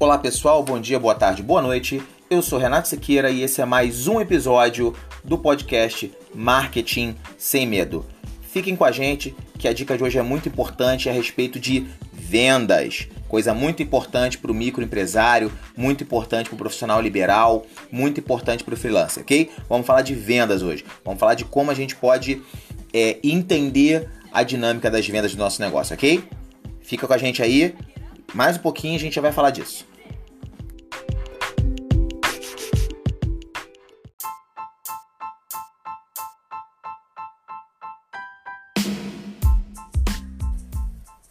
[0.00, 2.02] Olá pessoal, bom dia, boa tarde, boa noite.
[2.30, 8.06] Eu sou Renato Sequeira e esse é mais um episódio do podcast Marketing Sem Medo.
[8.40, 11.86] Fiquem com a gente que a dica de hoje é muito importante a respeito de
[12.14, 13.08] vendas.
[13.28, 18.72] Coisa muito importante para o microempresário, muito importante para o profissional liberal, muito importante para
[18.72, 19.50] o freelancer, ok?
[19.68, 20.82] Vamos falar de vendas hoje.
[21.04, 22.40] Vamos falar de como a gente pode
[22.90, 26.24] é, entender a dinâmica das vendas do nosso negócio, ok?
[26.80, 27.74] Fica com a gente aí.
[28.32, 29.89] Mais um pouquinho a gente já vai falar disso.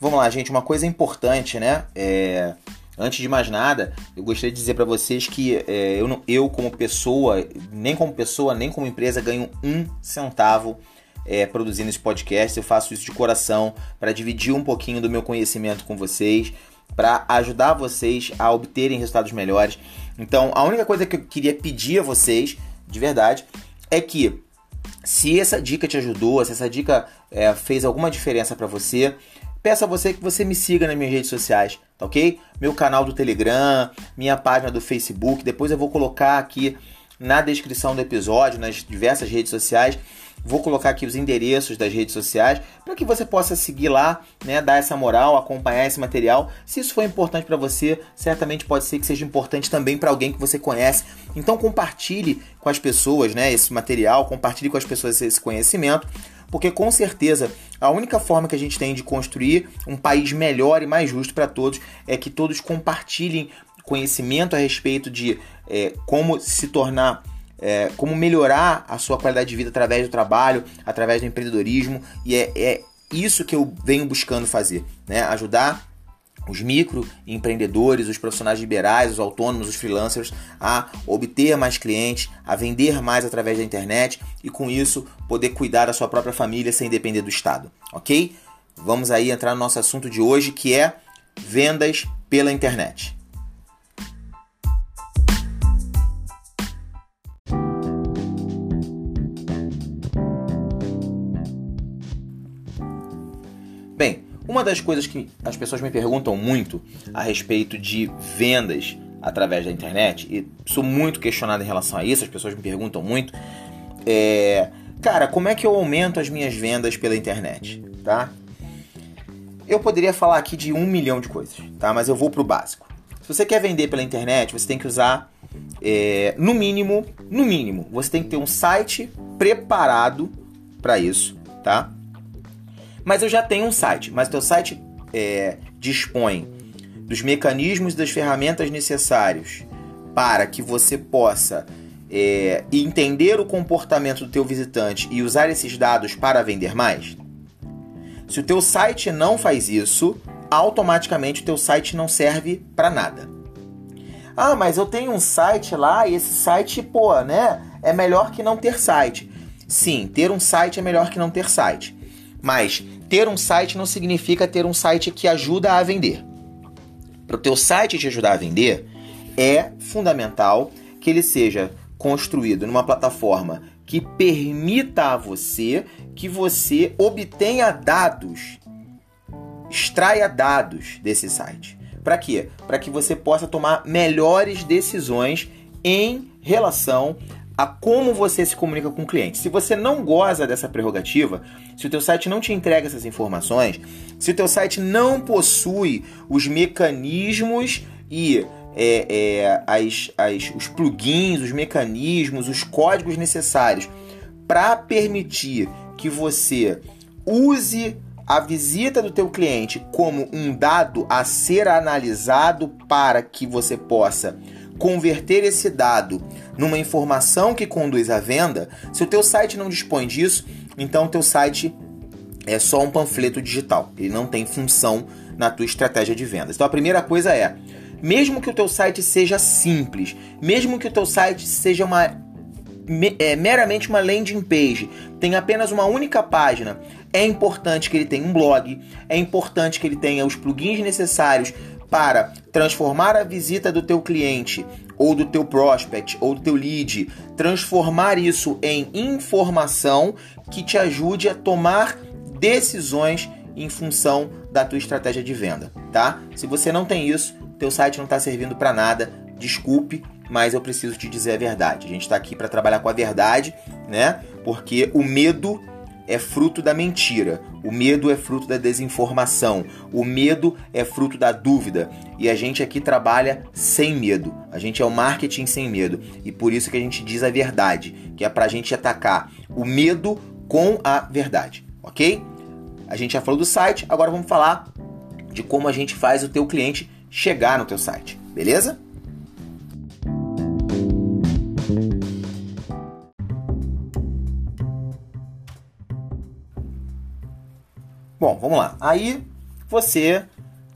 [0.09, 0.49] Vamos lá, gente.
[0.49, 1.83] Uma coisa importante, né?
[1.93, 2.55] É,
[2.97, 6.75] antes de mais nada, eu gostaria de dizer para vocês que é, eu, eu, como
[6.75, 10.79] pessoa, nem como pessoa, nem como empresa, ganho um centavo
[11.27, 12.57] é, produzindo esse podcast.
[12.57, 16.51] Eu faço isso de coração para dividir um pouquinho do meu conhecimento com vocês,
[16.95, 19.77] para ajudar vocês a obterem resultados melhores.
[20.17, 22.57] Então, a única coisa que eu queria pedir a vocês,
[22.87, 23.45] de verdade,
[23.91, 24.41] é que
[25.03, 29.15] se essa dica te ajudou, se essa dica é, fez alguma diferença para você,
[29.61, 32.39] peço a você que você me siga nas minhas redes sociais, tá ok?
[32.59, 36.77] Meu canal do Telegram, minha página do Facebook, depois eu vou colocar aqui
[37.19, 39.99] na descrição do episódio, nas diversas redes sociais,
[40.43, 44.61] Vou colocar aqui os endereços das redes sociais para que você possa seguir lá, né,
[44.61, 46.49] dar essa moral, acompanhar esse material.
[46.65, 50.31] Se isso for importante para você, certamente pode ser que seja importante também para alguém
[50.31, 51.03] que você conhece.
[51.35, 56.07] Então compartilhe com as pessoas, né, esse material, compartilhe com as pessoas esse conhecimento,
[56.51, 60.81] porque com certeza a única forma que a gente tem de construir um país melhor
[60.81, 63.49] e mais justo para todos é que todos compartilhem
[63.83, 67.23] conhecimento a respeito de é, como se tornar
[67.61, 72.35] é, como melhorar a sua qualidade de vida através do trabalho, através do empreendedorismo, e
[72.35, 72.81] é, é
[73.11, 75.23] isso que eu venho buscando fazer, né?
[75.23, 75.88] Ajudar
[76.49, 83.01] os microempreendedores, os profissionais liberais, os autônomos, os freelancers a obter mais clientes, a vender
[83.01, 87.21] mais através da internet e com isso poder cuidar da sua própria família sem depender
[87.21, 88.35] do Estado, ok?
[88.75, 90.95] Vamos aí entrar no nosso assunto de hoje que é
[91.37, 93.18] vendas pela internet.
[104.59, 106.81] Uma das coisas que as pessoas me perguntam muito
[107.13, 112.23] a respeito de vendas através da internet, e sou muito questionado em relação a isso,
[112.23, 113.33] as pessoas me perguntam muito,
[114.05, 114.69] é.
[115.01, 117.81] Cara, como é que eu aumento as minhas vendas pela internet?
[118.03, 118.29] Tá?
[119.65, 121.93] Eu poderia falar aqui de um milhão de coisas, tá?
[121.93, 122.85] Mas eu vou pro básico.
[123.21, 125.31] Se você quer vender pela internet, você tem que usar,
[125.81, 130.29] é, no mínimo, no mínimo, você tem que ter um site preparado
[130.81, 131.89] para isso, tá?
[133.09, 134.79] Mas eu já tenho um site, mas o teu site
[135.11, 136.47] é, dispõe
[137.07, 139.63] dos mecanismos e das ferramentas necessários
[140.13, 141.65] para que você possa
[142.07, 147.17] é, entender o comportamento do teu visitante e usar esses dados para vender mais?
[148.27, 150.15] Se o teu site não faz isso,
[150.51, 153.27] automaticamente o teu site não serve para nada.
[154.37, 157.59] Ah, mas eu tenho um site lá e esse site, pô, né?
[157.81, 159.31] É melhor que não ter site.
[159.67, 161.97] Sim, ter um site é melhor que não ter site.
[162.41, 166.23] Mas ter um site não significa ter um site que ajuda a vender.
[167.25, 168.87] Para o teu site te ajudar a vender,
[169.35, 170.71] é fundamental
[171.01, 178.59] que ele seja construído numa plataforma que permita a você que você obtenha dados,
[179.69, 181.77] extraia dados desse site.
[182.03, 182.49] Para quê?
[182.67, 185.49] Para que você possa tomar melhores decisões
[185.83, 187.17] em relação
[187.59, 189.37] a como você se comunica com o cliente.
[189.37, 191.41] Se você não goza dessa prerrogativa,
[191.75, 193.81] se o teu site não te entrega essas informações,
[194.17, 198.45] se o teu site não possui os mecanismos e
[198.77, 203.89] é, é, as, as, os plugins, os mecanismos, os códigos necessários
[204.47, 206.79] para permitir que você
[207.25, 213.75] use a visita do teu cliente como um dado a ser analisado para que você
[213.75, 214.39] possa
[214.77, 216.23] converter esse dado
[216.59, 220.45] numa informação que conduz à venda, se o teu site não dispõe disso,
[220.77, 221.73] então o teu site
[222.45, 223.93] é só um panfleto digital.
[223.97, 225.07] Ele não tem função
[225.37, 226.57] na tua estratégia de vendas.
[226.57, 227.55] Então a primeira coisa é,
[228.01, 232.03] mesmo que o teu site seja simples, mesmo que o teu site seja uma
[233.19, 236.77] é, meramente uma landing page, tem apenas uma única página,
[237.13, 241.53] é importante que ele tenha um blog, é importante que ele tenha os plugins necessários
[241.89, 244.65] para transformar a visita do teu cliente
[244.99, 250.13] ou do teu prospect ou do teu lead, transformar isso em informação
[250.51, 251.97] que te ajude a tomar
[252.39, 256.21] decisões em função da tua estratégia de venda, tá?
[256.35, 260.61] Se você não tem isso, teu site não está servindo para nada, desculpe, mas eu
[260.61, 261.87] preciso te dizer a verdade.
[261.87, 263.53] A gente está aqui para trabalhar com a verdade,
[263.87, 264.21] né?
[264.43, 265.61] Porque o medo
[266.09, 269.63] é fruto da mentira, o medo é fruto da desinformação,
[269.93, 271.87] o medo é fruto da dúvida.
[272.17, 274.33] E a gente aqui trabalha sem medo.
[274.51, 276.01] A gente é o marketing sem medo.
[276.25, 279.31] E por isso que a gente diz a verdade, que é para a gente atacar
[279.55, 282.23] o medo com a verdade, ok?
[282.87, 284.67] A gente já falou do site, agora vamos falar
[285.31, 288.79] de como a gente faz o teu cliente chegar no teu site, beleza?
[298.19, 298.75] Bom, vamos lá.
[298.81, 299.23] Aí
[299.69, 300.23] você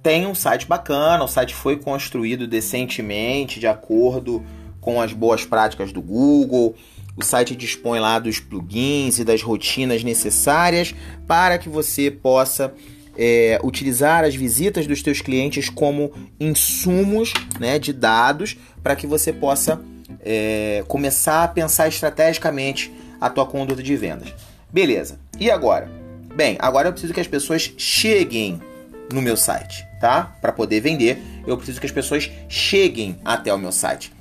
[0.01, 4.42] tem um site bacana, o site foi construído decentemente, de acordo
[4.80, 6.74] com as boas práticas do Google.
[7.18, 10.95] O site dispõe lá dos plugins e das rotinas necessárias
[11.28, 12.74] para que você possa
[13.18, 19.34] é, utilizar as visitas dos teus clientes como insumos né, de dados para que você
[19.34, 19.81] possa
[20.22, 24.34] é, começar a pensar estrategicamente a tua conduta de vendas.
[24.72, 25.19] Beleza.
[25.39, 26.02] E agora?
[26.35, 28.59] Bem, agora eu preciso que as pessoas cheguem
[29.12, 30.35] no meu site, tá?
[30.41, 34.12] Para poder vender, eu preciso que as pessoas cheguem até o meu site.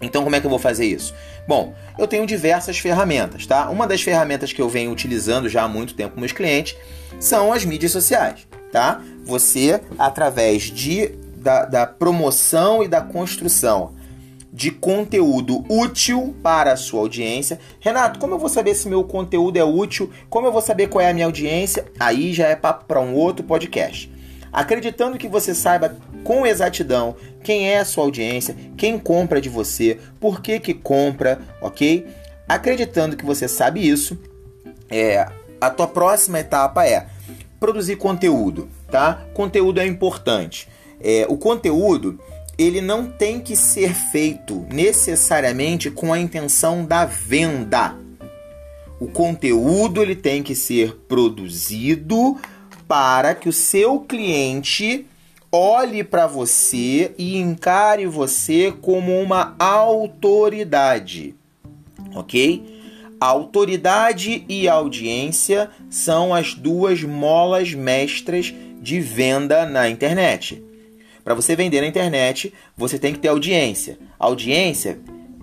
[0.00, 1.12] Então, como é que eu vou fazer isso?
[1.48, 3.68] Bom, eu tenho diversas ferramentas, tá?
[3.68, 6.76] Uma das ferramentas que eu venho utilizando já há muito tempo com meus clientes
[7.18, 9.02] são as mídias sociais, tá?
[9.24, 13.94] Você, através de, da, da promoção e da construção
[14.52, 17.60] de conteúdo útil para a sua audiência.
[17.78, 20.10] Renato, como eu vou saber se meu conteúdo é útil?
[20.28, 21.84] Como eu vou saber qual é a minha audiência?
[21.98, 24.10] Aí já é papo para um outro podcast.
[24.52, 29.98] Acreditando que você saiba com exatidão quem é a sua audiência, quem compra de você,
[30.18, 32.06] por que que compra, ok?
[32.48, 34.18] Acreditando que você sabe isso,
[34.90, 35.26] é,
[35.60, 37.06] a tua próxima etapa é
[37.60, 39.22] produzir conteúdo, tá?
[39.32, 40.68] Conteúdo é importante.
[41.00, 42.18] É, o conteúdo
[42.60, 47.96] ele não tem que ser feito necessariamente com a intenção da venda.
[49.00, 52.36] O conteúdo ele tem que ser produzido
[52.86, 55.06] para que o seu cliente
[55.50, 61.34] olhe para você e encare você como uma autoridade.
[62.14, 62.78] OK?
[63.18, 70.69] autoridade e audiência são as duas molas mestras de venda na internet.
[71.24, 73.98] Para você vender na internet, você tem que ter audiência.
[74.18, 74.98] Audiência,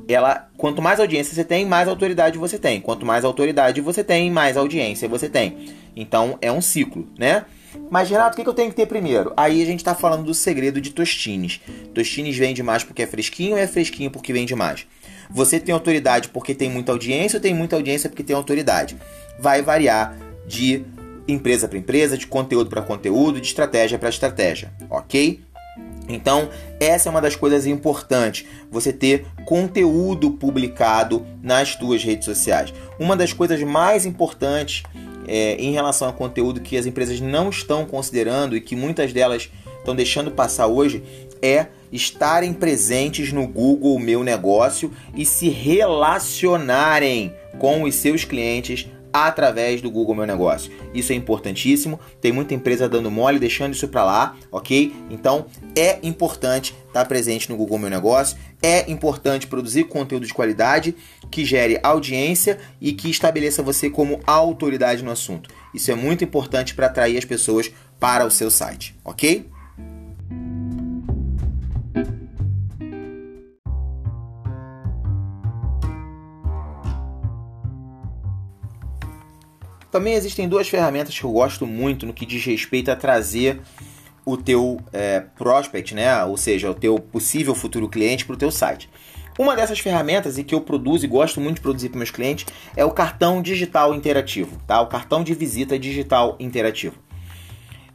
[0.07, 2.79] ela, quanto mais audiência você tem, mais autoridade você tem.
[2.81, 5.69] Quanto mais autoridade você tem, mais audiência você tem.
[5.95, 7.45] Então é um ciclo, né?
[7.89, 9.33] Mas, Renato, o que eu tenho que ter primeiro?
[9.38, 11.62] Aí a gente está falando do segredo de Tostines.
[11.94, 14.88] Tostines vende mais porque é fresquinho ou é fresquinho porque vende mais?
[15.29, 18.97] Você tem autoridade porque tem muita audiência ou tem muita audiência porque tem autoridade?
[19.39, 20.85] Vai variar de
[21.27, 25.41] empresa para empresa, de conteúdo para conteúdo, de estratégia para estratégia, ok?
[26.07, 26.50] Então,
[26.80, 32.74] essa é uma das coisas importantes, você ter conteúdo publicado nas tuas redes sociais.
[33.00, 34.83] Uma das coisas mais importantes
[35.27, 39.50] é, em relação a conteúdo que as empresas não estão considerando e que muitas delas
[39.80, 41.04] estão deixando passar hoje
[41.42, 48.88] é estarem presentes no Google Meu Negócio e se relacionarem com os seus clientes
[49.25, 50.72] através do Google Meu Negócio.
[50.94, 52.00] Isso é importantíssimo.
[52.22, 54.94] Tem muita empresa dando mole, deixando isso para lá, ok?
[55.10, 58.38] Então é importante estar presente no Google Meu Negócio.
[58.62, 60.96] É importante produzir conteúdo de qualidade
[61.32, 65.50] que gere audiência e que estabeleça você como autoridade no assunto.
[65.74, 69.48] Isso é muito importante para atrair as pessoas para o seu site, ok?
[79.91, 83.62] Também existem duas ferramentas que eu gosto muito no que diz respeito a trazer
[84.25, 86.24] o teu é, prospect, né?
[86.25, 88.89] ou seja, o teu possível futuro cliente para o teu site.
[89.39, 92.46] Uma dessas ferramentas e que eu produzo e gosto muito de produzir para meus clientes
[92.75, 94.82] é o cartão digital interativo, tá?
[94.82, 96.96] O cartão de visita digital interativo.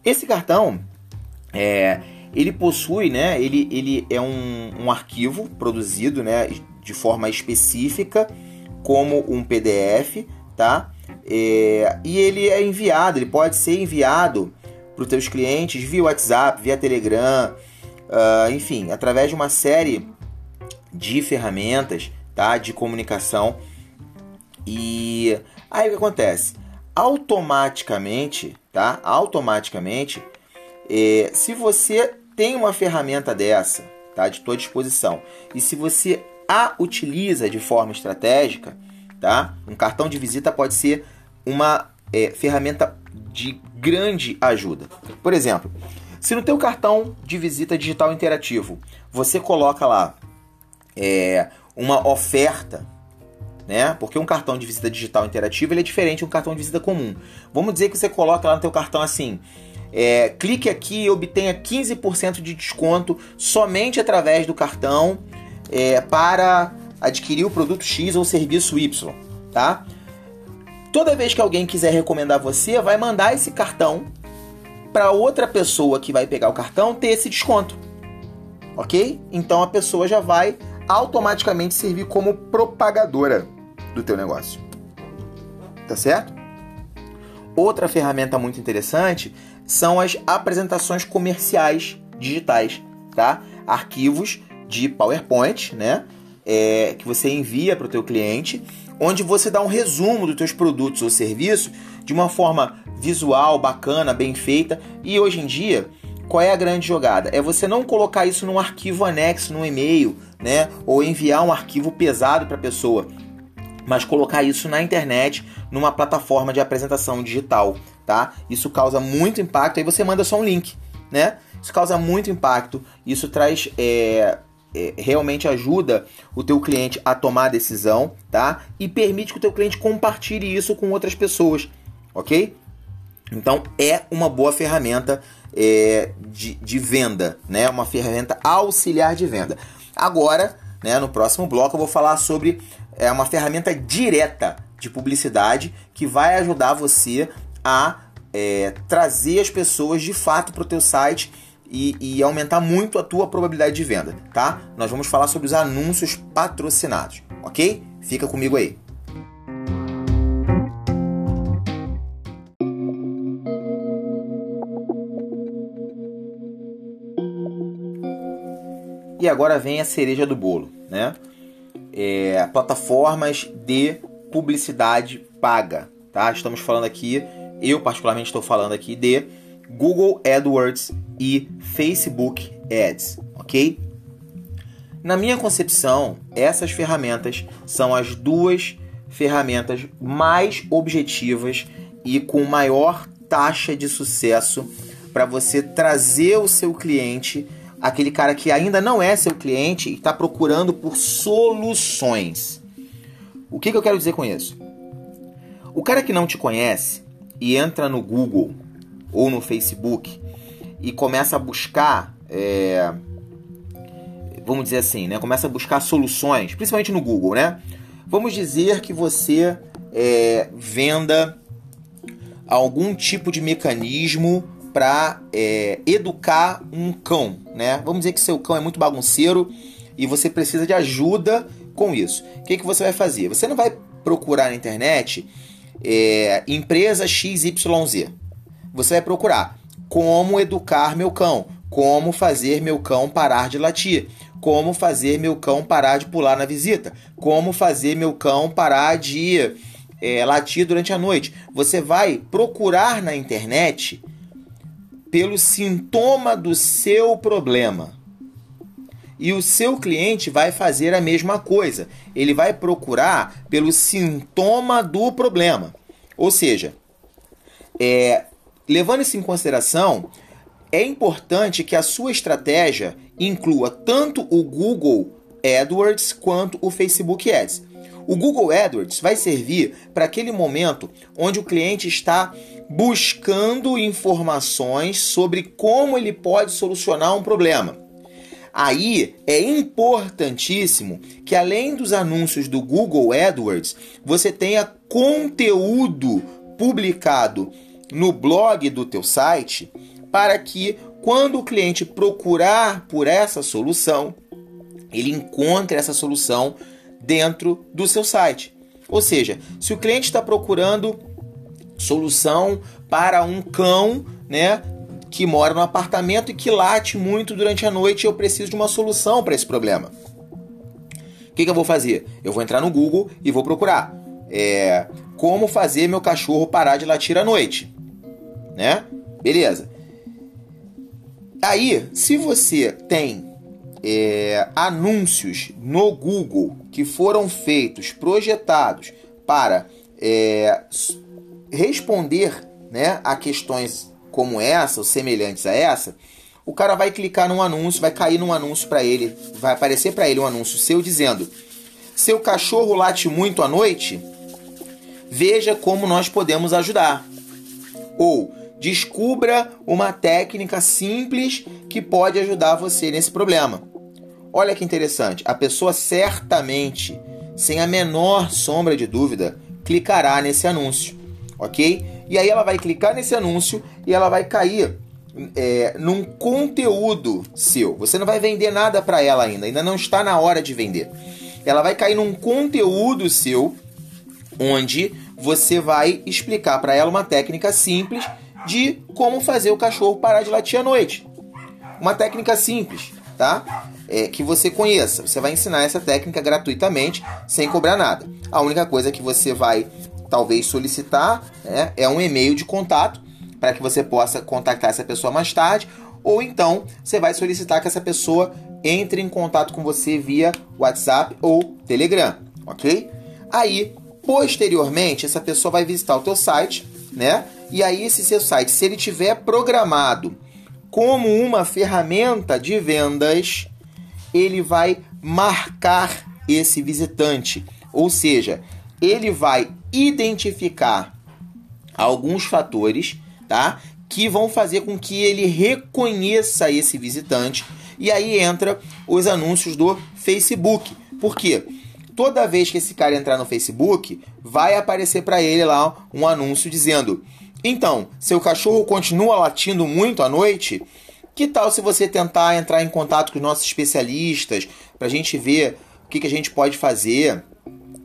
[0.04, 0.80] Esse cartão,
[1.52, 2.00] é,
[2.32, 3.42] ele possui, né?
[3.42, 6.48] Ele, ele é um, um arquivo produzido, né?
[6.80, 8.28] De forma específica,
[8.84, 10.24] como um PDF,
[10.56, 10.92] tá?
[11.24, 14.52] É, e ele é enviado, ele pode ser enviado
[14.94, 17.54] para os teus clientes via WhatsApp, via Telegram,
[18.08, 20.06] uh, enfim, através de uma série
[20.92, 23.56] de ferramentas tá, de comunicação.
[24.66, 25.38] E
[25.70, 26.54] aí o que acontece?
[26.94, 29.00] Automaticamente, tá?
[29.02, 30.22] Automaticamente,
[30.88, 33.82] é, se você tem uma ferramenta dessa,
[34.14, 35.22] tá, de tua disposição,
[35.54, 38.76] e se você a utiliza de forma estratégica,
[39.22, 39.54] tá?
[39.68, 41.04] Um cartão de visita pode ser
[41.46, 42.98] uma é, ferramenta
[43.32, 44.86] de grande ajuda.
[45.22, 45.70] Por exemplo,
[46.20, 48.78] Se no teu cartão de visita digital interativo
[49.10, 50.14] você coloca lá
[50.96, 52.86] é, uma oferta,
[53.66, 53.96] né?
[53.98, 56.78] Porque um cartão de visita digital interativo ele é diferente de um cartão de visita
[56.78, 57.14] comum.
[57.52, 59.40] Vamos dizer que você coloca lá no teu cartão assim,
[59.92, 65.18] é, clique aqui e obtenha 15% de desconto somente através do cartão
[65.70, 66.72] é, para
[67.02, 69.12] adquirir o produto X ou serviço Y,
[69.50, 69.84] tá?
[70.92, 74.06] Toda vez que alguém quiser recomendar você, vai mandar esse cartão
[74.92, 77.76] para outra pessoa que vai pegar o cartão ter esse desconto.
[78.76, 79.20] OK?
[79.32, 80.56] Então a pessoa já vai
[80.86, 83.46] automaticamente servir como propagadora
[83.94, 84.60] do teu negócio.
[85.88, 86.32] Tá certo?
[87.56, 89.34] Outra ferramenta muito interessante
[89.66, 92.82] são as apresentações comerciais digitais,
[93.14, 93.42] tá?
[93.66, 96.04] Arquivos de PowerPoint, né?
[96.44, 98.62] É, que você envia para o teu cliente,
[98.98, 101.70] onde você dá um resumo dos teus produtos ou serviços
[102.04, 104.80] de uma forma visual, bacana, bem feita.
[105.04, 105.88] E hoje em dia,
[106.28, 107.30] qual é a grande jogada?
[107.32, 110.68] É você não colocar isso num arquivo anexo, num e-mail, né?
[110.86, 113.06] Ou enviar um arquivo pesado para a pessoa,
[113.86, 118.32] mas colocar isso na internet, numa plataforma de apresentação digital, tá?
[118.48, 119.78] Isso causa muito impacto.
[119.78, 120.74] Aí você manda só um link,
[121.10, 121.38] né?
[121.60, 122.82] Isso causa muito impacto.
[123.04, 124.38] Isso traz é,
[124.96, 128.62] realmente ajuda o teu cliente a tomar a decisão, tá?
[128.78, 131.68] E permite que o teu cliente compartilhe isso com outras pessoas,
[132.14, 132.56] ok?
[133.30, 135.22] Então é uma boa ferramenta
[135.54, 137.68] é, de, de venda, né?
[137.68, 139.56] Uma ferramenta auxiliar de venda.
[139.94, 142.60] Agora, né, no próximo bloco eu vou falar sobre
[142.96, 147.28] é, uma ferramenta direta de publicidade que vai ajudar você
[147.64, 148.00] a
[148.32, 151.32] é, trazer as pessoas de fato para o teu site
[151.72, 154.60] e, e, aumentar muito a tua probabilidade de venda, tá?
[154.76, 157.82] Nós vamos falar sobre os anúncios patrocinados, ok?
[158.02, 158.76] Fica comigo aí.
[169.18, 171.14] E agora vem a cereja do bolo, né?
[171.92, 173.94] É, plataformas de
[174.30, 176.30] publicidade paga, tá?
[176.32, 177.22] Estamos falando aqui,
[177.62, 179.24] eu particularmente estou falando aqui de
[179.70, 183.78] Google AdWords e Facebook Ads, ok?
[185.02, 188.76] Na minha concepção, essas ferramentas são as duas
[189.08, 191.66] ferramentas mais objetivas
[192.04, 194.68] e com maior taxa de sucesso
[195.12, 197.46] para você trazer o seu cliente
[197.82, 202.62] aquele cara que ainda não é seu cliente e está procurando por soluções.
[203.50, 204.56] O que, que eu quero dizer com isso?
[205.74, 207.02] O cara que não te conhece
[207.40, 208.54] e entra no Google
[209.12, 210.20] ou no Facebook
[210.82, 212.92] e começa a buscar, é,
[214.44, 215.18] vamos dizer assim, né?
[215.18, 217.62] Começa a buscar soluções, principalmente no Google, né?
[218.06, 219.56] Vamos dizer que você
[219.92, 221.38] é, venda
[222.46, 227.80] algum tipo de mecanismo para é, educar um cão, né?
[227.84, 229.50] Vamos dizer que seu cão é muito bagunceiro
[229.96, 232.24] e você precisa de ajuda com isso.
[232.38, 233.28] O que, que você vai fazer?
[233.28, 233.72] Você não vai
[234.02, 235.28] procurar na internet
[235.84, 238.10] é, empresa XYZ.
[238.74, 239.58] Você vai procurar
[239.92, 244.08] como educar meu cão, como fazer meu cão parar de latir,
[244.40, 249.54] como fazer meu cão parar de pular na visita, como fazer meu cão parar de
[250.00, 251.34] é, latir durante a noite.
[251.52, 254.02] Você vai procurar na internet
[255.10, 257.92] pelo sintoma do seu problema.
[259.18, 261.86] E o seu cliente vai fazer a mesma coisa.
[262.16, 265.74] Ele vai procurar pelo sintoma do problema.
[266.16, 266.72] Ou seja,
[267.78, 268.24] é,
[268.72, 270.10] levando isso em consideração,
[270.70, 275.20] é importante que a sua estratégia inclua tanto o Google
[275.60, 277.62] AdWords quanto o Facebook Ads.
[278.06, 282.34] O Google AdWords vai servir para aquele momento onde o cliente está
[282.68, 287.78] buscando informações sobre como ele pode solucionar um problema.
[288.52, 296.22] Aí é importantíssimo que além dos anúncios do Google AdWords, você tenha conteúdo
[296.58, 297.50] publicado
[297.92, 299.72] no blog do teu site
[300.10, 304.14] para que quando o cliente procurar por essa solução,
[304.92, 306.54] ele encontre essa solução
[307.00, 308.54] dentro do seu site.
[308.88, 310.98] Ou seja, se o cliente está procurando
[311.78, 314.62] solução para um cão, né,
[315.10, 318.68] que mora no apartamento e que late muito durante a noite, eu preciso de uma
[318.68, 319.90] solução para esse problema.
[321.30, 322.06] O que, que, eu vou fazer?
[322.22, 323.94] Eu vou entrar no Google e vou procurar
[324.30, 327.72] é, como fazer meu cachorro parar de latir à noite,
[328.54, 328.84] né?
[329.22, 329.68] Beleza.
[331.40, 333.32] Aí, se você tem
[333.82, 338.92] é, anúncios no Google que foram feitos, projetados
[339.26, 339.66] para
[340.00, 340.62] é,
[341.52, 345.96] responder né, a questões como essa, ou semelhantes a essa,
[346.44, 350.08] o cara vai clicar num anúncio, vai cair num anúncio para ele, vai aparecer para
[350.08, 351.28] ele um anúncio seu dizendo:
[351.94, 354.00] "Seu cachorro late muito à noite?
[355.10, 357.06] Veja como nós podemos ajudar."
[357.98, 358.32] Ou
[358.62, 363.60] descubra uma técnica simples que pode ajudar você nesse problema.
[364.32, 366.98] Olha que interessante, a pessoa certamente,
[367.36, 370.96] sem a menor sombra de dúvida, clicará nesse anúncio,
[371.36, 371.84] ok?
[372.08, 374.78] E aí ela vai clicar nesse anúncio e ela vai cair
[375.34, 377.76] é, num conteúdo seu.
[377.76, 380.88] Você não vai vender nada para ela ainda, ainda não está na hora de vender.
[381.44, 383.56] Ela vai cair num conteúdo seu
[384.38, 388.04] onde você vai explicar para ela uma técnica simples
[388.46, 391.06] de como fazer o cachorro parar de latir à noite.
[391.80, 393.68] Uma técnica simples, tá?
[393.88, 395.06] É, que você conheça.
[395.06, 398.06] Você vai ensinar essa técnica gratuitamente, sem cobrar nada.
[398.30, 399.66] A única coisa que você vai
[400.08, 403.00] talvez solicitar né, é um e-mail de contato
[403.40, 405.68] para que você possa contactar essa pessoa mais tarde,
[406.04, 408.32] ou então você vai solicitar que essa pessoa
[408.62, 412.88] entre em contato com você via WhatsApp ou Telegram, ok?
[413.30, 417.24] Aí, posteriormente, essa pessoa vai visitar o teu site, né?
[417.52, 420.16] E aí esse seu site, se ele tiver programado
[420.70, 423.46] como uma ferramenta de vendas,
[424.12, 428.42] ele vai marcar esse visitante, ou seja,
[428.80, 430.94] ele vai identificar
[431.76, 432.96] alguns fatores
[433.32, 433.62] tá?
[433.88, 437.46] Que vão fazer com que ele reconheça esse visitante.
[437.78, 440.76] E aí entra os anúncios do Facebook.
[441.00, 441.42] Por quê?
[441.96, 446.50] Toda vez que esse cara entrar no Facebook, vai aparecer para ele lá um anúncio
[446.50, 447.02] dizendo:
[447.44, 450.62] "Então, seu cachorro continua latindo muito à noite?
[451.14, 455.18] Que tal se você tentar entrar em contato com os nossos especialistas para a gente
[455.18, 457.22] ver o que, que a gente pode fazer,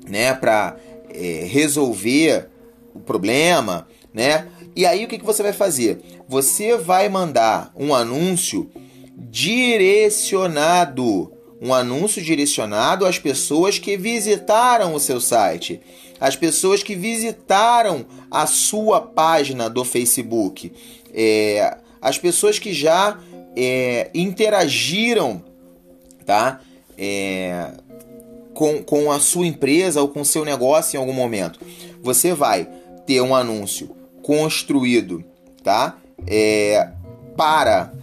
[0.07, 0.77] né, para
[1.09, 2.47] é, resolver
[2.93, 4.47] o problema, né?
[4.75, 5.99] E aí o que, que você vai fazer?
[6.27, 8.69] Você vai mandar um anúncio
[9.17, 15.81] direcionado, um anúncio direcionado às pessoas que visitaram o seu site,
[16.19, 20.71] às pessoas que visitaram a sua página do Facebook,
[21.13, 23.19] é, as pessoas que já
[23.55, 25.43] é, interagiram,
[26.25, 26.61] tá?
[26.97, 27.71] É,
[28.53, 31.59] com, com a sua empresa ou com seu negócio em algum momento.
[32.01, 32.67] Você vai
[33.05, 35.23] ter um anúncio construído,
[35.63, 35.97] tá?
[36.25, 36.89] É,
[37.35, 37.93] para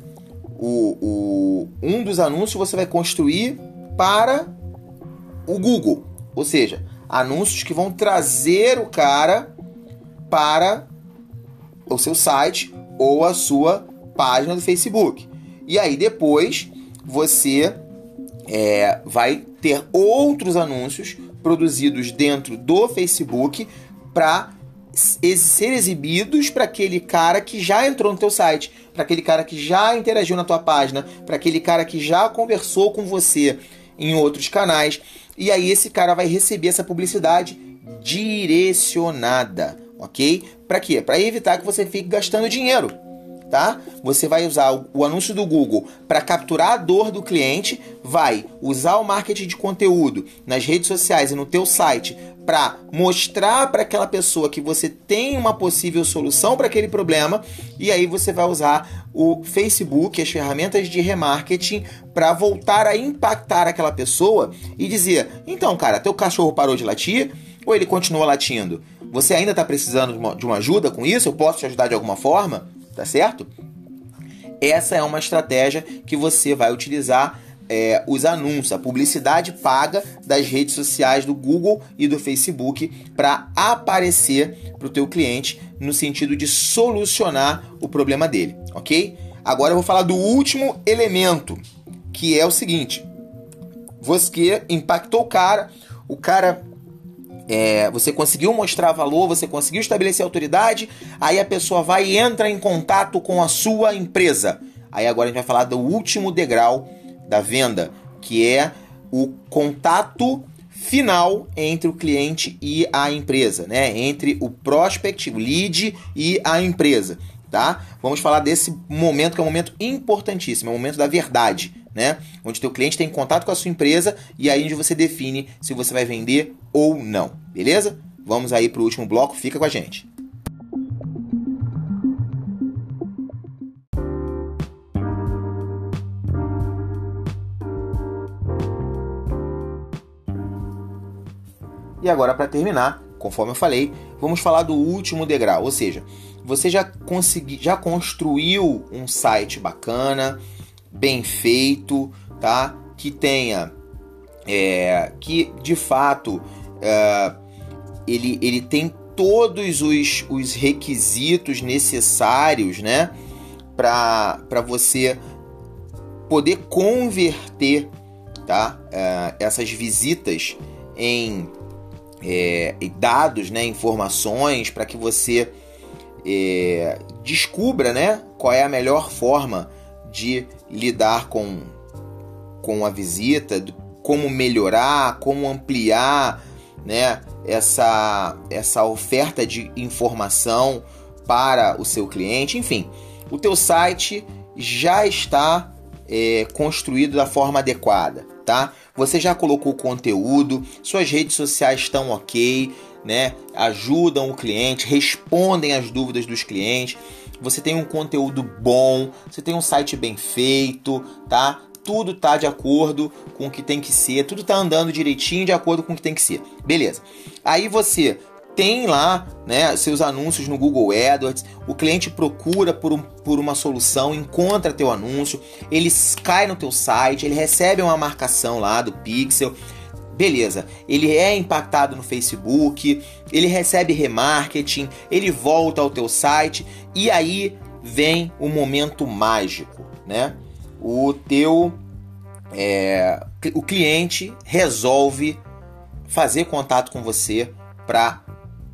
[0.59, 3.59] o, o, um dos anúncios você vai construir
[3.97, 4.47] para
[5.47, 9.55] o Google, ou seja, anúncios que vão trazer o cara
[10.31, 10.89] para
[11.87, 13.87] o seu site ou a sua
[14.17, 15.29] página do Facebook.
[15.67, 16.71] E aí depois
[17.05, 17.75] você
[18.47, 23.69] é, vai ter outros anúncios produzidos dentro do Facebook
[24.13, 24.53] para
[24.93, 29.63] ser exibidos para aquele cara que já entrou no teu site, para aquele cara que
[29.63, 33.59] já interagiu na tua página, para aquele cara que já conversou com você
[33.99, 35.01] em outros canais.
[35.37, 37.59] E aí esse cara vai receber essa publicidade
[38.01, 40.45] direcionada, ok?
[40.67, 41.03] Para quê?
[41.03, 43.04] Para evitar que você fique gastando dinheiro
[43.51, 43.81] tá?
[44.03, 48.97] Você vai usar o anúncio do Google para capturar a dor do cliente, vai usar
[48.97, 54.07] o marketing de conteúdo nas redes sociais e no teu site para mostrar para aquela
[54.07, 57.43] pessoa que você tem uma possível solução para aquele problema
[57.79, 63.67] e aí você vai usar o Facebook, as ferramentas de remarketing para voltar a impactar
[63.67, 67.33] aquela pessoa e dizer: "Então, cara, teu cachorro parou de latir
[67.65, 68.83] ou ele continua latindo?
[69.13, 71.29] Você ainda está precisando de uma, de uma ajuda com isso?
[71.29, 73.47] Eu posso te ajudar de alguma forma?" Tá certo?
[74.61, 80.47] Essa é uma estratégia que você vai utilizar é, os anúncios, a publicidade paga das
[80.47, 86.37] redes sociais do Google e do Facebook para aparecer para o teu cliente no sentido
[86.37, 89.17] de solucionar o problema dele, ok?
[89.45, 91.59] Agora eu vou falar do último elemento,
[92.13, 93.05] que é o seguinte:
[94.01, 95.71] você impactou o cara,
[96.09, 96.63] o cara
[97.49, 100.89] é, você conseguiu mostrar valor, você conseguiu estabelecer autoridade,
[101.21, 104.61] aí a pessoa vai e entra em contato com a sua empresa.
[104.91, 106.89] Aí agora a gente vai falar do último degrau
[107.29, 108.73] da venda, que é
[109.11, 113.97] o contato final entre o cliente e a empresa, né?
[113.97, 117.19] Entre o prospect, o lead e a empresa,
[117.51, 117.85] tá?
[118.03, 122.19] Vamos falar desse momento que é um momento importantíssimo, é o momento da verdade né?
[122.45, 125.73] Onde teu cliente tem contato com a sua empresa e aí onde você define se
[125.73, 127.99] você vai vender ou não, beleza?
[128.27, 130.07] Vamos aí para o último bloco, fica com a gente.
[142.03, 146.03] E agora para terminar, conforme eu falei, vamos falar do último degrau, ou seja,
[146.45, 150.39] você já consegui, já construiu um site bacana,
[150.93, 152.77] bem feito, tá?
[152.99, 153.73] Que tenha,
[154.47, 156.43] é, que de fato
[156.85, 157.35] é,
[158.07, 163.11] ele, ele tem todos os, os requisitos necessários, né?
[163.77, 165.19] Para você
[166.29, 167.89] poder converter
[168.47, 168.79] tá?
[168.93, 170.57] É, essas visitas
[170.97, 171.49] em
[172.23, 173.65] é, dados, né?
[173.65, 175.51] informações, para que você
[176.25, 178.23] é, descubra né?
[178.39, 179.71] qual é a melhor forma
[180.11, 181.61] de lidar com,
[182.63, 183.65] com a visita,
[184.03, 186.45] como melhorar, como ampliar
[186.85, 187.21] né?
[187.45, 190.83] essa, essa oferta de informação
[191.27, 192.89] para o seu cliente, enfim,
[193.31, 194.25] o teu site
[194.57, 195.73] já está
[196.09, 198.73] é, construído da forma adequada, tá?
[198.95, 202.73] Você já colocou o conteúdo, suas redes sociais estão ok,
[203.05, 203.35] né?
[203.55, 206.97] Ajudam o cliente, respondem as dúvidas dos clientes.
[207.41, 211.61] Você tem um conteúdo bom, você tem um site bem feito, tá?
[211.85, 215.53] Tudo tá de acordo com o que tem que ser, tudo tá andando direitinho de
[215.53, 216.43] acordo com o que tem que ser.
[216.65, 217.03] Beleza.
[217.45, 218.19] Aí você
[218.57, 223.55] tem lá né, seus anúncios no Google AdWords, o cliente procura por, um, por uma
[223.55, 225.93] solução, encontra teu anúncio, ele
[226.23, 229.55] cai no teu site, ele recebe uma marcação lá do Pixel,
[230.17, 237.11] beleza, ele é impactado no Facebook, ele recebe remarketing, ele volta ao teu site e
[237.11, 240.37] aí vem o momento mágico, né?
[240.87, 241.73] O teu
[242.53, 245.41] é, o cliente resolve
[246.07, 247.51] fazer contato com você
[247.87, 248.23] para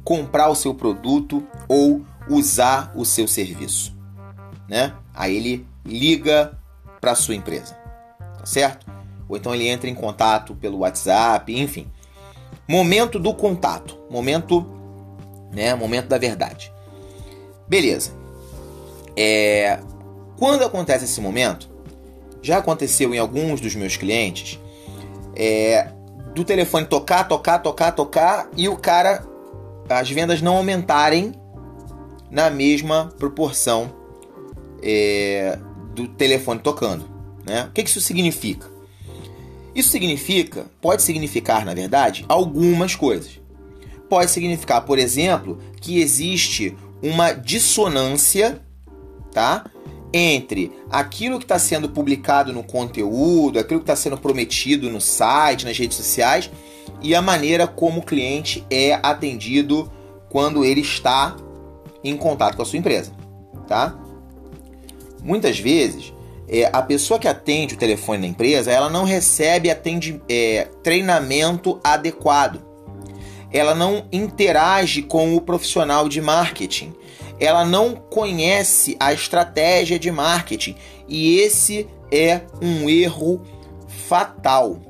[0.03, 3.97] comprar o seu produto ou usar o seu serviço,
[4.69, 4.93] né?
[5.15, 6.59] Aí ele liga
[7.01, 7.75] para sua empresa,
[8.37, 8.87] tá certo?
[9.29, 11.87] Ou então ele entra em contato pelo WhatsApp, enfim.
[12.67, 14.67] Momento do contato, momento,
[15.53, 15.77] né?
[15.77, 16.73] Momento da verdade.
[17.69, 18.11] Beleza.
[19.17, 19.79] É,
[20.37, 21.70] quando acontece esse momento,
[22.43, 24.59] já aconteceu em alguns dos meus clientes,
[25.35, 25.89] é,
[26.35, 29.29] do telefone tocar, tocar, tocar, tocar e o cara
[29.89, 31.33] as vendas não aumentarem
[32.31, 33.93] na mesma proporção
[34.81, 35.59] é,
[35.95, 37.05] do telefone tocando.
[37.45, 37.65] Né?
[37.65, 38.69] O que isso significa?
[39.75, 43.41] Isso significa, pode significar, na verdade, algumas coisas.
[44.09, 48.61] Pode significar, por exemplo, que existe uma dissonância,
[49.33, 49.65] tá?
[50.13, 55.65] Entre aquilo que está sendo publicado no conteúdo, aquilo que está sendo prometido no site,
[55.65, 56.51] nas redes sociais,
[57.01, 59.91] e a maneira como o cliente é atendido
[60.29, 61.37] quando ele está
[62.03, 63.13] em contato com a sua empresa,
[63.69, 63.99] tá?
[65.23, 66.13] Muitas vezes
[66.49, 71.79] é, a pessoa que atende o telefone da empresa ela não recebe atende, é, treinamento
[71.85, 72.61] adequado,
[73.53, 76.95] ela não interage com o profissional de marketing,
[77.41, 80.77] ela não conhece a estratégia de marketing
[81.09, 83.41] e esse é um erro
[84.09, 84.81] fatal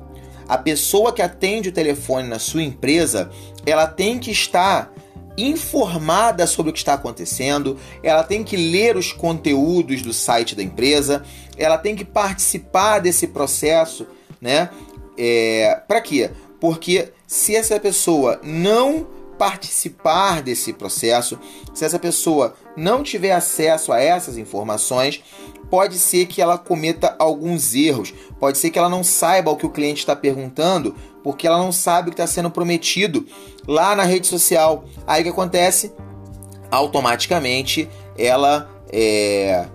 [0.51, 3.31] a pessoa que atende o telefone na sua empresa,
[3.65, 4.93] ela tem que estar
[5.37, 10.61] informada sobre o que está acontecendo, ela tem que ler os conteúdos do site da
[10.61, 11.23] empresa,
[11.57, 14.05] ela tem que participar desse processo,
[14.41, 14.69] né?
[15.17, 16.31] É, Para quê?
[16.59, 19.07] Porque se essa pessoa não
[19.41, 21.39] participar desse processo,
[21.73, 25.23] se essa pessoa não tiver acesso a essas informações,
[25.67, 29.65] pode ser que ela cometa alguns erros, pode ser que ela não saiba o que
[29.65, 33.25] o cliente está perguntando, porque ela não sabe o que está sendo prometido
[33.67, 34.83] lá na rede social.
[35.07, 35.91] Aí o que acontece?
[36.69, 39.65] Automaticamente ela é...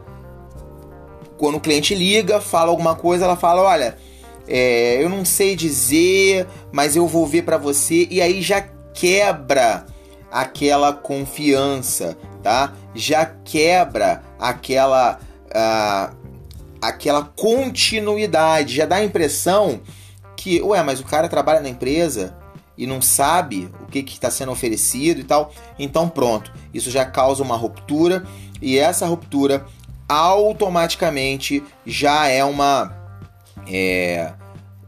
[1.38, 3.98] Quando o cliente liga, fala alguma coisa, ela fala: Olha,
[4.46, 9.86] é, eu não sei dizer, mas eu vou ver para você, e aí já quebra
[10.32, 12.72] aquela confiança, tá?
[12.94, 15.20] Já quebra aquela
[16.80, 18.74] aquela continuidade.
[18.74, 19.80] Já dá a impressão
[20.36, 22.36] que, ué, mas o cara trabalha na empresa
[22.76, 25.52] e não sabe o que está sendo oferecido e tal.
[25.78, 28.24] Então, pronto, isso já causa uma ruptura
[28.60, 29.64] e essa ruptura
[30.08, 32.94] automaticamente já é uma.
[33.66, 34.32] É,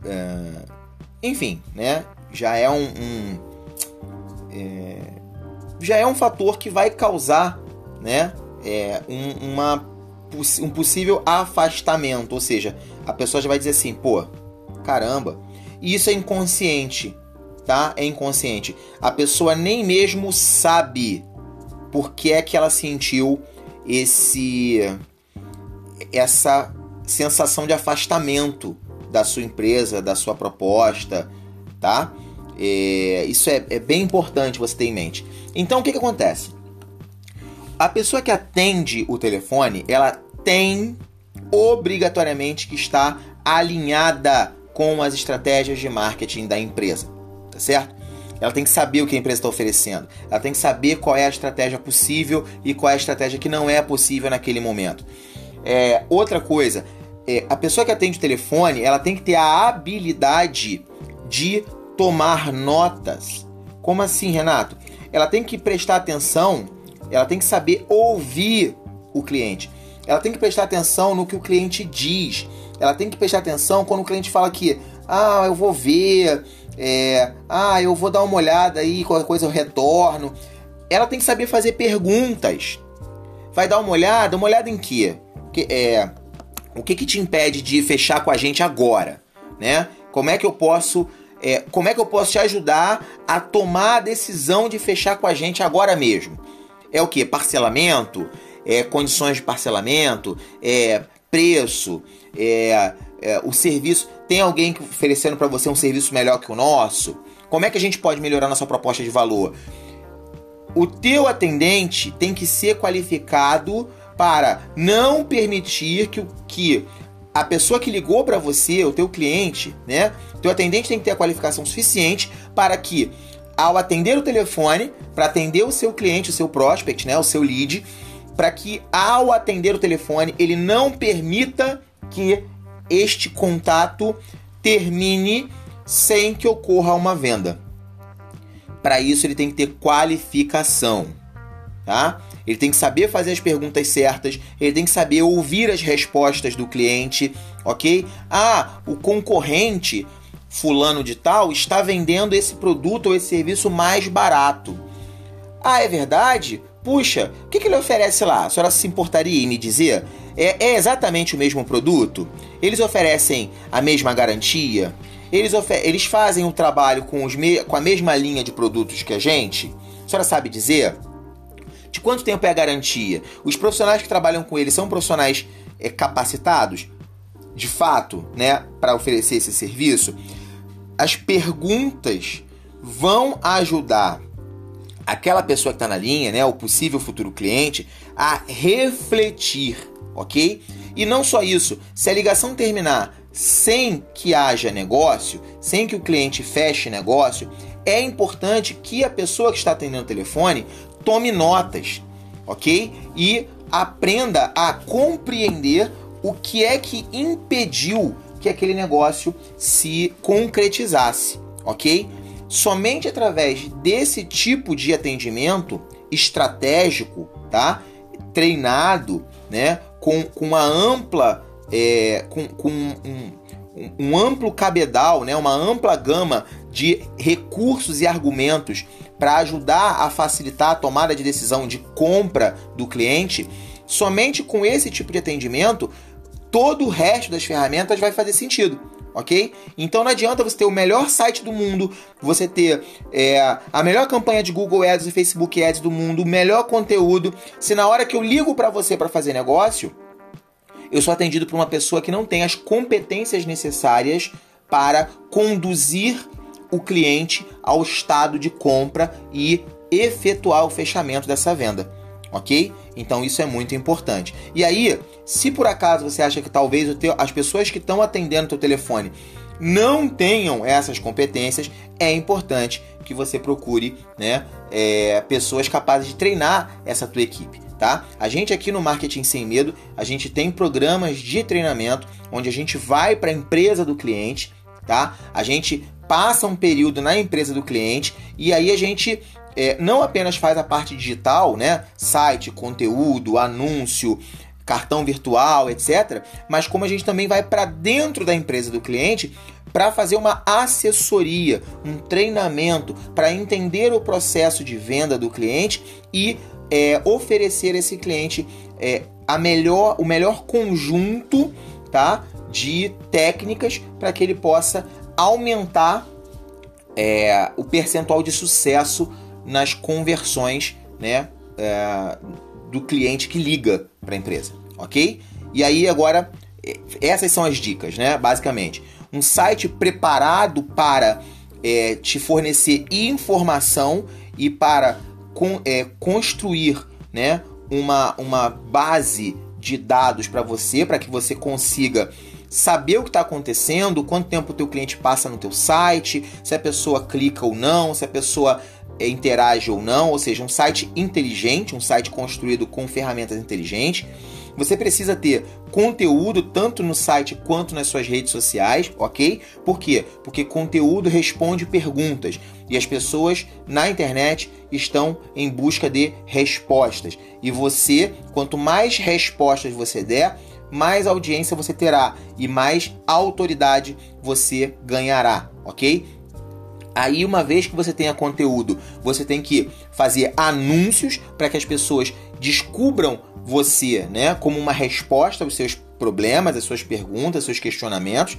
[0.04, 0.52] é,
[1.22, 2.04] enfim, né?
[2.32, 2.84] Já é um.
[2.84, 3.47] um
[4.50, 4.98] é,
[5.80, 7.58] já é um fator que vai causar
[8.00, 8.32] né,
[8.64, 9.98] é, um, uma
[10.60, 14.26] um possível afastamento, ou seja, a pessoa já vai dizer assim, pô,
[14.84, 15.40] caramba,
[15.80, 17.16] isso é inconsciente,
[17.64, 17.94] tá?
[17.96, 18.76] É inconsciente.
[19.00, 21.24] A pessoa nem mesmo sabe
[21.90, 23.40] por que é que ela sentiu
[23.86, 24.98] esse
[26.12, 26.74] essa
[27.06, 28.76] sensação de afastamento
[29.10, 31.30] da sua empresa, da sua proposta,
[31.80, 32.12] tá?
[32.58, 35.24] É, isso é, é, bem importante você ter em mente.
[35.54, 36.58] Então, o que, que acontece?
[37.78, 40.98] a pessoa que atende o telefone, ela tem
[41.52, 47.08] obrigatoriamente que estar alinhada com as estratégias de marketing da empresa,
[47.50, 47.94] tá certo?
[48.40, 50.08] Ela tem que saber o que a empresa está oferecendo.
[50.30, 53.48] Ela tem que saber qual é a estratégia possível e qual é a estratégia que
[53.48, 55.04] não é possível naquele momento.
[55.64, 56.84] É, outra coisa,
[57.26, 60.84] é, a pessoa que atende o telefone, ela tem que ter a habilidade
[61.28, 61.64] de
[61.98, 63.44] tomar notas.
[63.82, 64.76] Como assim, Renato?
[65.12, 66.66] Ela tem que prestar atenção,
[67.10, 68.76] ela tem que saber ouvir
[69.12, 69.68] o cliente.
[70.06, 72.48] Ela tem que prestar atenção no que o cliente diz.
[72.80, 76.44] Ela tem que prestar atenção quando o cliente fala que, ah, eu vou ver,
[76.78, 80.32] é, ah, eu vou dar uma olhada aí, qualquer coisa eu retorno.
[80.88, 82.78] Ela tem que saber fazer perguntas.
[83.52, 85.16] Vai dar uma olhada, uma olhada em quê?
[85.52, 86.10] Que, é,
[86.76, 89.20] o que, que te impede de fechar com a gente agora,
[89.58, 89.88] né?
[90.12, 91.06] Como é que eu posso
[91.42, 95.26] é, como é que eu posso te ajudar a tomar a decisão de fechar com
[95.26, 96.38] a gente agora mesmo?
[96.92, 97.24] É o que?
[97.24, 98.28] Parcelamento?
[98.64, 100.36] É, condições de parcelamento?
[100.62, 102.02] É, preço?
[102.36, 104.08] É, é, o serviço?
[104.26, 107.16] Tem alguém oferecendo para você um serviço melhor que o nosso?
[107.48, 109.54] Como é que a gente pode melhorar nossa proposta de valor?
[110.74, 116.86] O teu atendente tem que ser qualificado para não permitir que, que
[117.40, 120.12] a pessoa que ligou para você, o teu cliente, né?
[120.42, 123.10] Teu atendente tem que ter a qualificação suficiente para que
[123.56, 127.42] ao atender o telefone, para atender o seu cliente, o seu prospect, né, o seu
[127.42, 127.84] lead,
[128.36, 132.44] para que ao atender o telefone ele não permita que
[132.88, 134.14] este contato
[134.62, 135.48] termine
[135.84, 137.58] sem que ocorra uma venda.
[138.82, 141.08] Para isso ele tem que ter qualificação,
[141.84, 142.20] tá?
[142.48, 146.56] Ele tem que saber fazer as perguntas certas, ele tem que saber ouvir as respostas
[146.56, 148.06] do cliente, ok?
[148.30, 150.06] Ah, o concorrente
[150.48, 154.80] fulano de tal está vendendo esse produto ou esse serviço mais barato.
[155.62, 156.62] Ah, é verdade?
[156.82, 158.46] Puxa, o que, que ele oferece lá?
[158.46, 160.06] A senhora se importaria em me dizer?
[160.34, 162.26] É, é exatamente o mesmo produto?
[162.62, 164.94] Eles oferecem a mesma garantia?
[165.30, 167.34] Eles, eles fazem o um trabalho com, os
[167.66, 169.70] com a mesma linha de produtos que a gente?
[170.06, 170.96] A senhora sabe dizer?
[171.98, 173.20] De quanto tempo é a garantia?
[173.42, 175.44] Os profissionais que trabalham com ele são profissionais
[175.80, 176.86] é, capacitados,
[177.56, 180.14] de fato, né, para oferecer esse serviço?
[180.96, 182.44] As perguntas
[182.80, 184.20] vão ajudar
[185.04, 189.76] aquela pessoa que está na linha, né, o possível futuro cliente, a refletir,
[190.14, 190.62] ok?
[190.94, 196.00] E não só isso, se a ligação terminar sem que haja negócio, sem que o
[196.00, 197.50] cliente feche negócio,
[197.84, 200.66] é importante que a pessoa que está atendendo o telefone
[201.08, 202.02] tome notas,
[202.46, 202.92] ok?
[203.16, 205.90] E aprenda a compreender
[206.22, 212.06] o que é que impediu que aquele negócio se concretizasse, ok?
[212.46, 215.80] Somente através desse tipo de atendimento
[216.12, 217.82] estratégico, tá?
[218.34, 219.80] Treinado, né?
[220.00, 221.42] Com, com uma ampla,
[221.72, 223.32] é, com, com um,
[223.98, 225.34] um amplo cabedal, né?
[225.34, 228.84] Uma ampla gama de recursos e argumentos
[229.18, 233.48] para ajudar a facilitar a tomada de decisão de compra do cliente,
[233.86, 235.90] somente com esse tipo de atendimento,
[236.50, 238.78] todo o resto das ferramentas vai fazer sentido.
[239.14, 239.52] Ok?
[239.76, 244.06] Então não adianta você ter o melhor site do mundo, você ter é, a melhor
[244.06, 248.06] campanha de Google Ads e Facebook Ads do mundo, o melhor conteúdo, se na hora
[248.06, 249.92] que eu ligo para você para fazer negócio,
[250.92, 254.30] eu sou atendido por uma pessoa que não tem as competências necessárias
[254.70, 256.28] para conduzir
[256.70, 261.90] o cliente ao estado de compra e efetuar o fechamento dessa venda,
[262.30, 262.72] ok?
[262.96, 264.34] Então isso é muito importante.
[264.54, 268.46] E aí, se por acaso você acha que talvez teu, as pessoas que estão atendendo
[268.46, 269.12] o teu telefone
[269.60, 276.80] não tenham essas competências, é importante que você procure né, é, pessoas capazes de treinar
[276.84, 277.58] essa tua equipe.
[277.78, 278.04] Tá?
[278.18, 282.52] A gente aqui no Marketing Sem Medo, a gente tem programas de treinamento onde a
[282.52, 284.52] gente vai para a empresa do cliente,
[284.84, 285.16] tá?
[285.32, 289.22] A gente passa um período na empresa do cliente e aí a gente
[289.54, 291.84] é, não apenas faz a parte digital, né?
[291.96, 294.18] Site, conteúdo, anúncio,
[294.64, 296.22] cartão virtual, etc.
[296.48, 299.36] Mas como a gente também vai para dentro da empresa do cliente
[299.72, 306.38] para fazer uma assessoria, um treinamento para entender o processo de venda do cliente e
[306.70, 308.46] é, oferecer a esse cliente
[308.78, 311.52] é, a melhor, o melhor conjunto,
[311.90, 312.24] tá?
[312.50, 314.86] De técnicas para que ele possa
[315.18, 316.06] aumentar
[316.96, 319.12] é, o percentual de sucesso
[319.44, 321.28] nas conversões né,
[321.58, 322.16] é,
[322.70, 325.20] do cliente que liga para a empresa, ok?
[325.52, 326.30] E aí agora
[326.64, 328.16] é, essas são as dicas, né?
[328.16, 331.20] Basicamente, um site preparado para
[331.62, 334.04] é, te fornecer informação
[334.36, 335.00] e para
[335.34, 337.42] con, é, construir, né?
[337.70, 342.10] uma, uma base de dados para você, para que você consiga
[342.48, 346.54] saber o que está acontecendo, quanto tempo o teu cliente passa no teu site, se
[346.54, 348.60] a pessoa clica ou não, se a pessoa
[348.98, 354.06] é, interage ou não, ou seja, um site inteligente, um site construído com ferramentas inteligentes.
[354.56, 359.40] Você precisa ter conteúdo tanto no site quanto nas suas redes sociais, ok?
[359.64, 360.04] Por quê?
[360.24, 367.16] Porque conteúdo responde perguntas e as pessoas na internet estão em busca de respostas.
[367.40, 370.36] E você, quanto mais respostas você der,
[370.70, 376.18] mais audiência você terá e mais autoridade você ganhará, ok?
[376.94, 381.64] Aí, uma vez que você tenha conteúdo, você tem que fazer anúncios para que as
[381.64, 387.60] pessoas descubram você, né, como uma resposta aos seus problemas, às suas perguntas, aos seus
[387.60, 388.36] questionamentos.